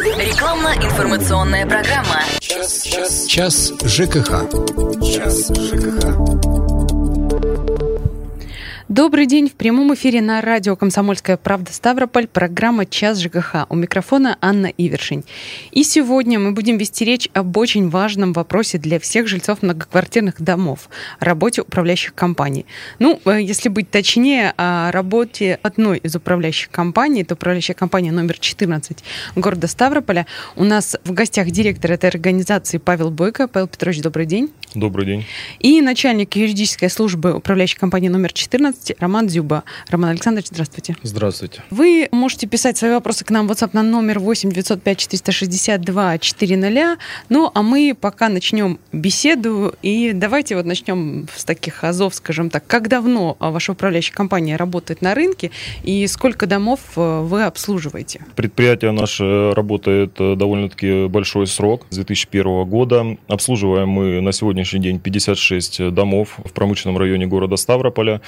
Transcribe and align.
Рекламно-информационная 0.00 1.66
программа. 1.66 2.22
Час, 2.40 2.82
час, 2.84 3.26
час 3.26 3.72
ЖКХ. 3.84 4.48
Час 5.02 5.50
ЖКХ. 5.54 6.59
Добрый 8.90 9.26
день. 9.26 9.48
В 9.48 9.52
прямом 9.52 9.94
эфире 9.94 10.20
на 10.20 10.40
радио 10.40 10.74
«Комсомольская 10.74 11.36
правда» 11.36 11.72
Ставрополь. 11.72 12.26
Программа 12.26 12.86
«Час 12.86 13.20
ЖКХ». 13.20 13.66
У 13.68 13.76
микрофона 13.76 14.36
Анна 14.40 14.66
Ивершин. 14.66 15.22
И 15.70 15.84
сегодня 15.84 16.40
мы 16.40 16.50
будем 16.50 16.76
вести 16.76 17.04
речь 17.04 17.28
об 17.32 17.56
очень 17.56 17.88
важном 17.88 18.32
вопросе 18.32 18.78
для 18.78 18.98
всех 18.98 19.28
жильцов 19.28 19.62
многоквартирных 19.62 20.42
домов– 20.42 20.90
работе 21.20 21.62
управляющих 21.62 22.16
компаний. 22.16 22.66
Ну, 22.98 23.20
э, 23.26 23.40
если 23.40 23.68
быть 23.68 23.92
точнее, 23.92 24.54
о 24.56 24.90
работе 24.90 25.60
одной 25.62 25.98
из 25.98 26.16
управляющих 26.16 26.72
компаний, 26.72 27.22
это 27.22 27.34
управляющая 27.34 27.76
компания 27.76 28.10
номер 28.10 28.40
14 28.40 29.04
города 29.36 29.68
Ставрополя. 29.68 30.26
У 30.56 30.64
нас 30.64 30.96
в 31.04 31.12
гостях 31.12 31.52
директор 31.52 31.92
этой 31.92 32.10
организации 32.10 32.78
Павел 32.78 33.12
Бойко. 33.12 33.46
Павел 33.46 33.68
Петрович, 33.68 34.02
добрый 34.02 34.26
день. 34.26 34.50
Добрый 34.74 35.06
день. 35.06 35.26
И 35.58 35.80
начальник 35.80 36.36
юридической 36.36 36.90
службы 36.90 37.34
управляющей 37.34 37.78
компании 37.78 38.08
номер 38.08 38.32
14 38.32 38.89
Роман 38.98 39.26
Дзюба. 39.26 39.64
Роман 39.88 40.10
Александрович, 40.10 40.48
здравствуйте. 40.48 40.96
Здравствуйте. 41.02 41.62
Вы 41.70 42.08
можете 42.12 42.46
писать 42.46 42.76
свои 42.76 42.92
вопросы 42.92 43.24
к 43.24 43.30
нам 43.30 43.46
в 43.48 43.50
WhatsApp 43.52 43.70
на 43.72 43.82
номер 43.82 44.18
8 44.18 44.50
905 44.50 44.98
462 44.98 46.18
400. 46.18 46.98
Ну, 47.28 47.50
а 47.54 47.62
мы 47.62 47.96
пока 47.98 48.28
начнем 48.28 48.78
беседу. 48.92 49.74
И 49.82 50.12
давайте 50.12 50.56
вот 50.56 50.66
начнем 50.66 51.28
с 51.34 51.44
таких 51.44 51.84
азов, 51.84 52.14
скажем 52.14 52.50
так. 52.50 52.66
Как 52.66 52.88
давно 52.88 53.36
ваша 53.38 53.72
управляющая 53.72 54.14
компания 54.14 54.56
работает 54.56 55.02
на 55.02 55.14
рынке 55.14 55.50
и 55.82 56.06
сколько 56.06 56.46
домов 56.46 56.80
э, 56.96 57.20
вы 57.22 57.44
обслуживаете? 57.44 58.24
Предприятие 58.36 58.92
наше 58.92 59.52
работает 59.54 60.16
э, 60.18 60.34
довольно-таки 60.36 61.06
большой 61.08 61.46
срок, 61.46 61.86
с 61.90 61.96
2001 61.96 62.64
года. 62.64 63.16
Обслуживаем 63.28 63.88
мы 63.88 64.20
на 64.20 64.32
сегодняшний 64.32 64.80
день 64.80 64.98
56 64.98 65.92
домов 65.92 66.38
в 66.44 66.52
промышленном 66.52 66.98
районе 66.98 67.26
города 67.26 67.56
Ставрополя 67.56 68.20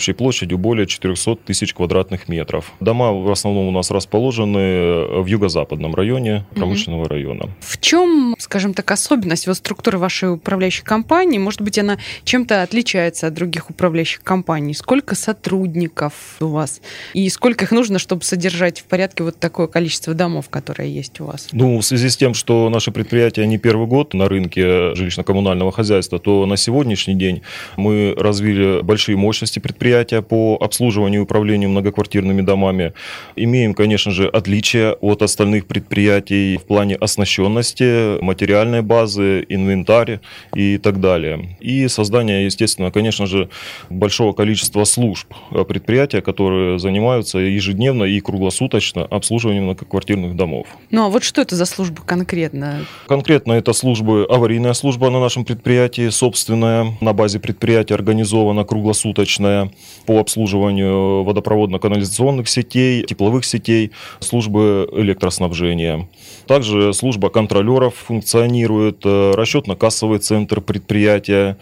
общей 0.00 0.14
площадью 0.14 0.56
более 0.56 0.86
400 0.86 1.36
тысяч 1.44 1.74
квадратных 1.74 2.26
метров. 2.26 2.72
Дома 2.80 3.12
в 3.12 3.30
основном 3.30 3.68
у 3.68 3.70
нас 3.70 3.90
расположены 3.90 5.20
в 5.20 5.26
юго-западном 5.26 5.94
районе 5.94 6.46
промышленного 6.54 7.02
угу. 7.02 7.10
района. 7.10 7.50
В 7.60 7.78
чем, 7.78 8.34
скажем 8.38 8.72
так, 8.72 8.90
особенность 8.90 9.46
вот 9.46 9.58
структуры 9.58 9.98
вашей 9.98 10.32
управляющей 10.32 10.82
компании? 10.82 11.36
Может 11.36 11.60
быть, 11.60 11.78
она 11.78 11.98
чем-то 12.24 12.62
отличается 12.62 13.26
от 13.26 13.34
других 13.34 13.68
управляющих 13.68 14.22
компаний? 14.22 14.72
Сколько 14.72 15.14
сотрудников 15.14 16.14
у 16.40 16.46
вас? 16.46 16.80
И 17.12 17.28
сколько 17.28 17.66
их 17.66 17.70
нужно, 17.70 17.98
чтобы 17.98 18.22
содержать 18.22 18.80
в 18.80 18.84
порядке 18.84 19.22
вот 19.22 19.38
такое 19.38 19.66
количество 19.66 20.14
домов, 20.14 20.48
которое 20.48 20.88
есть 20.88 21.20
у 21.20 21.26
вас? 21.26 21.48
Ну, 21.52 21.78
в 21.78 21.84
связи 21.84 22.08
с 22.08 22.16
тем, 22.16 22.32
что 22.32 22.70
наше 22.70 22.90
предприятие 22.90 23.46
не 23.46 23.58
первый 23.58 23.86
год 23.86 24.14
на 24.14 24.30
рынке 24.30 24.94
жилищно-коммунального 24.94 25.72
хозяйства, 25.72 26.18
то 26.18 26.46
на 26.46 26.56
сегодняшний 26.56 27.16
день 27.16 27.42
мы 27.76 28.14
развили 28.16 28.80
большие 28.80 29.18
мощности 29.18 29.58
предприятия, 29.58 29.89
предприятия 29.90 30.22
по 30.22 30.56
обслуживанию 30.60 31.20
и 31.20 31.24
управлению 31.24 31.70
многоквартирными 31.70 32.42
домами. 32.42 32.92
Имеем, 33.34 33.74
конечно 33.74 34.12
же, 34.12 34.28
отличия 34.28 34.92
от 34.92 35.22
остальных 35.22 35.66
предприятий 35.66 36.58
в 36.58 36.64
плане 36.64 36.94
оснащенности, 36.94 38.22
материальной 38.22 38.82
базы, 38.82 39.44
инвентарь 39.48 40.20
и 40.54 40.78
так 40.78 41.00
далее. 41.00 41.56
И 41.60 41.88
создание, 41.88 42.44
естественно, 42.44 42.92
конечно 42.92 43.26
же, 43.26 43.48
большого 43.90 44.32
количества 44.32 44.84
служб 44.84 45.26
предприятия, 45.68 46.20
которые 46.20 46.78
занимаются 46.78 47.38
ежедневно 47.38 48.04
и 48.04 48.20
круглосуточно 48.20 49.04
обслуживанием 49.04 49.64
многоквартирных 49.64 50.36
домов. 50.36 50.66
Ну 50.90 51.06
а 51.06 51.08
вот 51.08 51.24
что 51.24 51.42
это 51.42 51.56
за 51.56 51.66
служба 51.66 52.02
конкретно? 52.06 52.86
Конкретно 53.08 53.54
это 53.54 53.72
службы, 53.72 54.24
аварийная 54.30 54.74
служба 54.74 55.10
на 55.10 55.20
нашем 55.20 55.44
предприятии, 55.44 56.10
собственная, 56.10 56.96
на 57.00 57.12
базе 57.12 57.40
предприятия 57.40 57.94
организована 57.94 58.64
круглосуточная 58.64 59.72
по 60.06 60.18
обслуживанию 60.18 61.22
водопроводно-канализационных 61.24 62.48
сетей, 62.48 63.02
тепловых 63.04 63.44
сетей, 63.44 63.92
службы 64.20 64.88
электроснабжения. 64.92 66.08
Также 66.46 66.92
служба 66.92 67.30
контролеров 67.30 67.94
функционирует, 67.94 69.00
э, 69.04 69.32
расчетно-кассовый 69.36 70.18
центр 70.18 70.60
предприятия, 70.60 71.56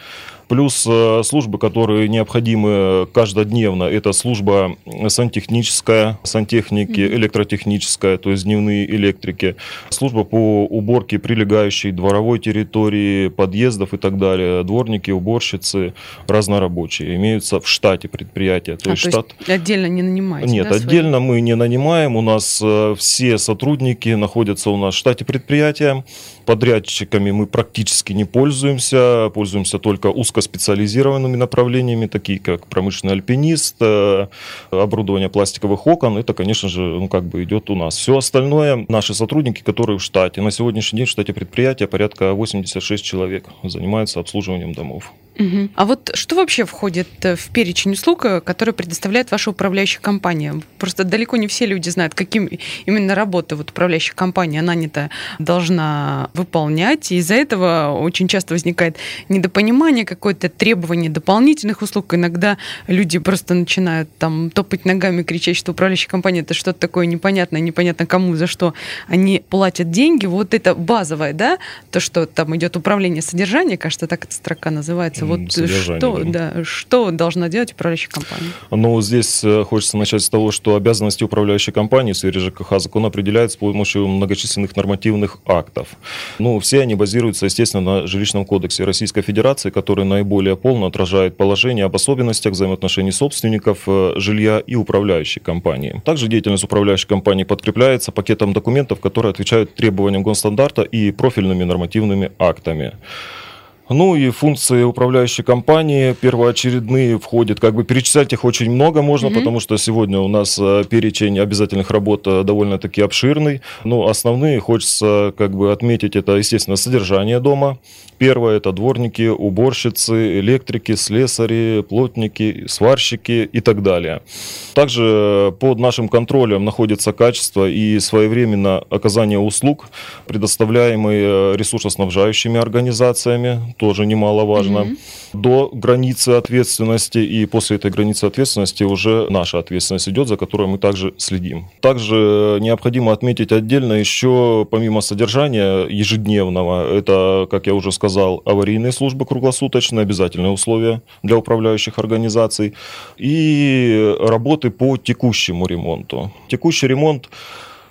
Плюс 0.48 0.86
э, 0.88 1.22
службы, 1.24 1.58
которые 1.58 2.08
необходимы 2.08 3.06
каждодневно, 3.12 3.84
это 3.84 4.12
служба 4.12 4.76
сантехническая, 5.08 6.18
сантехники, 6.22 7.00
электротехническая, 7.00 8.16
то 8.16 8.30
есть 8.30 8.44
дневные 8.44 8.90
электрики, 8.90 9.56
служба 9.90 10.24
по 10.24 10.64
уборке 10.64 11.18
прилегающей 11.18 11.90
дворовой 11.90 12.38
территории, 12.38 13.28
подъездов 13.28 13.92
и 13.92 13.98
так 13.98 14.18
далее, 14.18 14.64
дворники, 14.64 15.10
уборщицы, 15.10 15.92
разнорабочие, 16.26 17.16
имеются 17.16 17.60
в 17.60 17.68
штате 17.68 18.08
предприятия. 18.08 18.76
То, 18.76 18.90
а, 18.90 18.92
есть, 18.92 19.04
то 19.04 19.10
штат... 19.10 19.34
есть 19.38 19.50
отдельно 19.50 19.86
не 19.86 20.02
нанимаете? 20.02 20.50
Нет, 20.50 20.68
да, 20.70 20.76
отдельно 20.76 21.18
свои? 21.18 21.28
мы 21.28 21.40
не 21.42 21.56
нанимаем, 21.56 22.16
у 22.16 22.22
нас 22.22 22.60
э, 22.64 22.94
все 22.96 23.36
сотрудники 23.36 24.08
находятся 24.10 24.70
у 24.70 24.78
нас 24.78 24.94
в 24.94 24.96
штате 24.96 25.26
предприятия, 25.26 26.04
подрядчиками 26.48 27.30
мы 27.30 27.46
практически 27.46 28.14
не 28.14 28.24
пользуемся, 28.24 29.30
пользуемся 29.34 29.78
только 29.78 30.06
узкоспециализированными 30.06 31.36
направлениями, 31.36 32.06
такие 32.06 32.38
как 32.38 32.66
промышленный 32.68 33.12
альпинист, 33.12 33.76
э, 33.80 34.28
оборудование 34.70 35.28
пластиковых 35.28 35.86
окон, 35.86 36.16
это, 36.16 36.32
конечно 36.32 36.70
же, 36.70 36.80
ну, 36.80 37.08
как 37.08 37.24
бы 37.24 37.44
идет 37.44 37.68
у 37.68 37.74
нас. 37.74 37.98
Все 37.98 38.16
остальное 38.16 38.86
наши 38.88 39.12
сотрудники, 39.12 39.60
которые 39.62 39.98
в 39.98 40.02
штате. 40.02 40.40
На 40.40 40.50
сегодняшний 40.50 40.96
день 40.96 41.06
в 41.06 41.10
штате 41.10 41.34
предприятия 41.34 41.86
порядка 41.86 42.32
86 42.32 43.04
человек 43.04 43.44
занимаются 43.62 44.18
обслуживанием 44.18 44.72
домов. 44.72 45.12
Угу. 45.38 45.68
А 45.76 45.84
вот 45.84 46.10
что 46.14 46.34
вообще 46.34 46.64
входит 46.64 47.08
э, 47.22 47.36
в 47.36 47.48
перечень 47.50 47.92
услуг, 47.92 48.24
э, 48.24 48.40
которые 48.40 48.74
предоставляет 48.74 49.30
ваша 49.30 49.50
управляющая 49.50 50.00
компания? 50.00 50.60
Просто 50.78 51.04
далеко 51.04 51.36
не 51.36 51.46
все 51.46 51.64
люди 51.64 51.88
знают, 51.90 52.14
каким 52.14 52.48
именно 52.86 53.14
работы 53.14 53.54
вот 53.54 53.70
управляющая 53.70 54.14
компания 54.14 54.62
нанята 54.62 55.10
должна 55.38 56.30
выполнять. 56.34 57.12
И 57.12 57.18
из-за 57.18 57.34
этого 57.34 57.96
очень 58.00 58.26
часто 58.26 58.54
возникает 58.54 58.96
недопонимание, 59.28 60.04
какое-то 60.04 60.48
требование 60.48 61.08
дополнительных 61.08 61.82
услуг. 61.82 62.14
Иногда 62.14 62.58
люди 62.88 63.20
просто 63.20 63.54
начинают 63.54 64.08
там 64.18 64.50
топать 64.50 64.84
ногами, 64.84 65.22
кричать, 65.22 65.56
что 65.56 65.70
управляющая 65.70 66.10
компания 66.10 66.40
это 66.40 66.52
что-то 66.52 66.80
такое 66.80 67.06
непонятное, 67.06 67.60
непонятно 67.60 68.06
кому, 68.06 68.34
за 68.34 68.48
что 68.48 68.74
они 69.06 69.44
платят 69.48 69.92
деньги. 69.92 70.26
Вот 70.26 70.52
это 70.52 70.74
базовое, 70.74 71.32
да, 71.32 71.58
то, 71.92 72.00
что 72.00 72.26
там 72.26 72.56
идет 72.56 72.76
управление 72.76 73.22
содержания, 73.22 73.78
кажется, 73.78 74.08
так 74.08 74.24
эта 74.24 74.34
строка 74.34 74.70
называется 74.70 75.27
вот 75.28 75.52
что, 75.52 76.24
да, 76.24 76.64
что 76.64 77.10
должна 77.10 77.48
делать 77.48 77.72
управляющая 77.72 78.10
компания? 78.10 78.50
Ну, 78.70 79.00
здесь 79.00 79.42
э, 79.44 79.64
хочется 79.64 79.96
начать 79.96 80.22
с 80.22 80.28
того, 80.28 80.50
что 80.50 80.74
обязанности 80.76 81.24
управляющей 81.24 81.72
компании 81.72 82.12
в 82.12 82.16
сфере 82.16 82.40
ЖКХ 82.40 82.78
закон 82.78 83.06
определяет 83.06 83.52
с 83.52 83.56
помощью 83.56 84.06
многочисленных 84.06 84.76
нормативных 84.76 85.38
актов. 85.46 85.88
Ну, 86.38 86.58
все 86.60 86.80
они 86.82 86.94
базируются, 86.94 87.46
естественно, 87.46 88.00
на 88.00 88.06
жилищном 88.06 88.44
кодексе 88.44 88.84
Российской 88.84 89.22
Федерации, 89.22 89.70
который 89.70 90.04
наиболее 90.04 90.56
полно 90.56 90.86
отражает 90.86 91.36
положение 91.36 91.84
об 91.84 91.94
особенностях 91.94 92.52
взаимоотношений 92.52 93.12
собственников 93.12 93.80
э, 93.86 94.14
жилья 94.16 94.60
и 94.60 94.74
управляющей 94.74 95.40
компании. 95.40 96.02
Также 96.04 96.28
деятельность 96.28 96.64
управляющей 96.64 97.08
компании 97.08 97.44
подкрепляется 97.44 98.12
пакетом 98.12 98.52
документов, 98.52 99.00
которые 99.00 99.30
отвечают 99.30 99.74
требованиям 99.74 100.22
госстандарта 100.22 100.82
и 100.82 101.10
профильными 101.12 101.64
нормативными 101.64 102.32
актами. 102.38 102.94
Ну 103.88 104.16
и 104.16 104.30
функции 104.30 104.82
управляющей 104.82 105.42
компании 105.42 106.12
первоочередные 106.12 107.18
входят, 107.18 107.60
как 107.60 107.74
бы 107.74 107.84
перечислять 107.84 108.32
их 108.32 108.44
очень 108.44 108.70
много 108.70 109.02
можно, 109.02 109.28
mm-hmm. 109.28 109.34
потому 109.34 109.60
что 109.60 109.76
сегодня 109.78 110.18
у 110.18 110.28
нас 110.28 110.58
э, 110.60 110.84
перечень 110.88 111.38
обязательных 111.38 111.90
работ 111.90 112.26
э, 112.26 112.42
довольно-таки 112.42 113.00
обширный. 113.00 113.62
Но 113.84 114.08
основные 114.08 114.60
хочется 114.60 115.32
как 115.36 115.56
бы 115.56 115.72
отметить 115.72 116.16
это, 116.16 116.32
естественно, 116.32 116.76
содержание 116.76 117.40
дома. 117.40 117.78
Первое 118.18 118.56
это 118.56 118.72
дворники, 118.72 119.28
уборщицы, 119.28 120.40
электрики, 120.40 120.96
слесари, 120.96 121.84
плотники, 121.88 122.64
сварщики 122.66 123.48
и 123.52 123.60
так 123.60 123.82
далее. 123.82 124.22
Также 124.74 125.54
под 125.60 125.78
нашим 125.78 126.08
контролем 126.08 126.64
находится 126.64 127.12
качество 127.12 127.68
и 127.68 128.00
своевременно 128.00 128.78
оказание 128.90 129.38
услуг, 129.38 129.86
предоставляемые 130.26 131.56
ресурсоснабжающими 131.56 132.58
организациями, 132.58 133.74
тоже 133.78 134.04
немаловажно, 134.04 134.78
mm-hmm. 134.78 134.98
до 135.34 135.70
границы 135.72 136.30
ответственности, 136.30 137.18
и 137.18 137.46
после 137.46 137.76
этой 137.76 137.92
границы 137.92 138.24
ответственности 138.24 138.82
уже 138.82 139.28
наша 139.30 139.58
ответственность 139.58 140.08
идет, 140.08 140.26
за 140.26 140.36
которой 140.36 140.66
мы 140.66 140.78
также 140.78 141.14
следим. 141.18 141.68
Также 141.80 142.58
необходимо 142.60 143.12
отметить 143.12 143.52
отдельно 143.52 143.92
еще, 143.92 144.66
помимо 144.68 145.02
содержания 145.02 145.86
ежедневного, 145.86 146.92
это, 146.92 147.46
как 147.48 147.68
я 147.68 147.74
уже 147.74 147.92
сказал, 147.92 148.07
аварийные 148.16 148.92
службы 148.92 149.26
круглосуточные, 149.26 150.02
обязательные 150.02 150.50
условия 150.50 151.02
для 151.22 151.36
управляющих 151.36 151.98
организаций, 151.98 152.74
и 153.16 154.16
работы 154.20 154.70
по 154.70 154.96
текущему 154.96 155.66
ремонту. 155.66 156.32
Текущий 156.48 156.86
ремонт 156.88 157.28